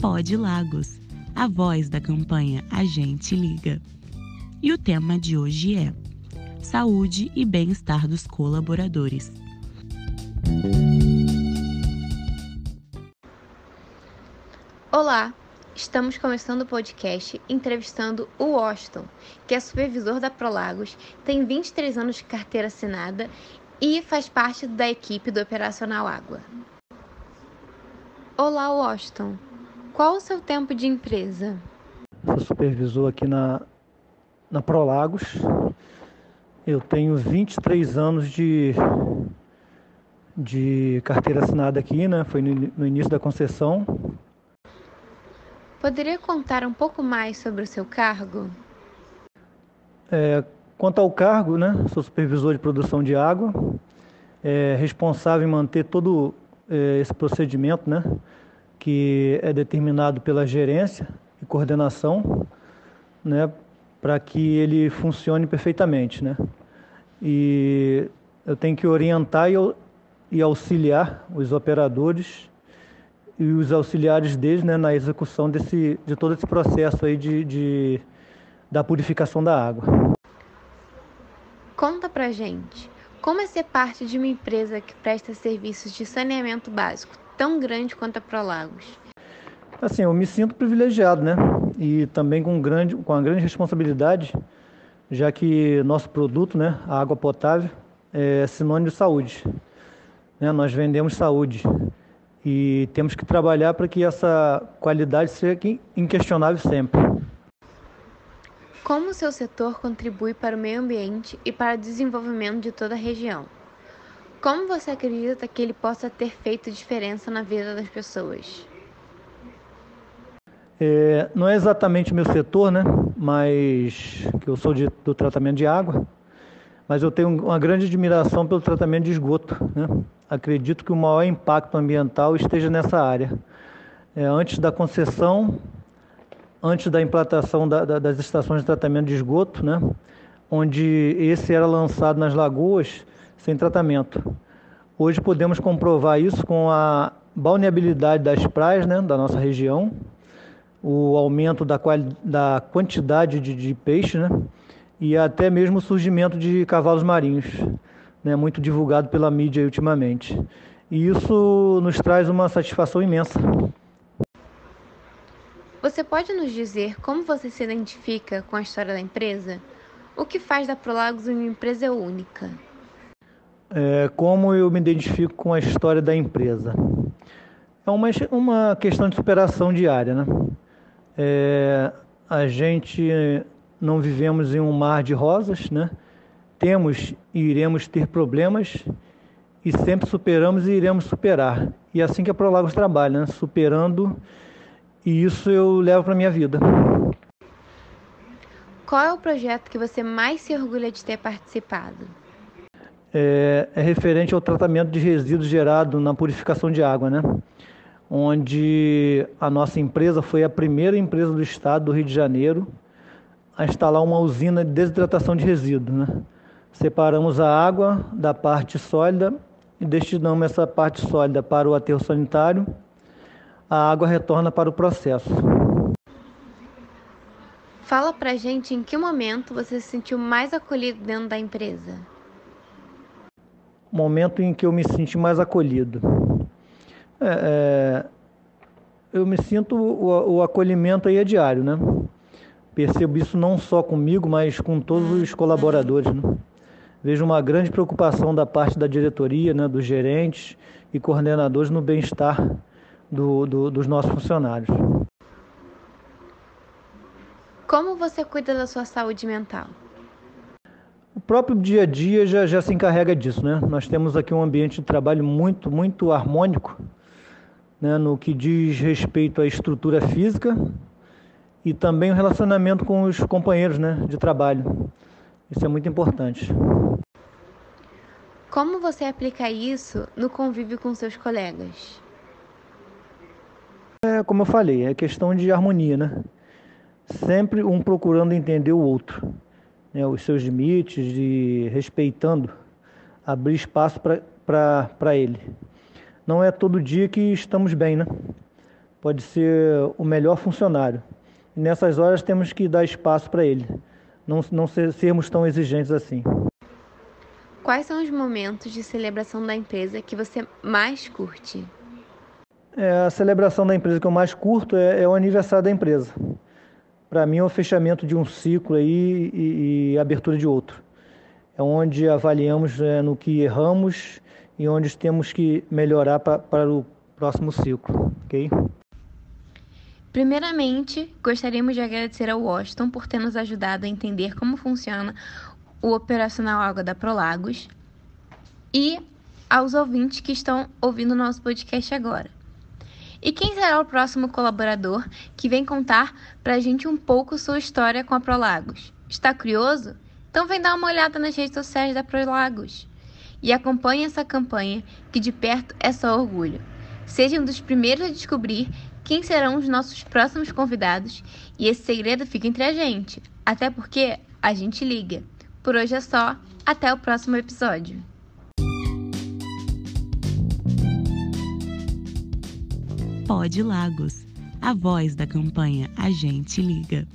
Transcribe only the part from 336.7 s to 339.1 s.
da Prolagos e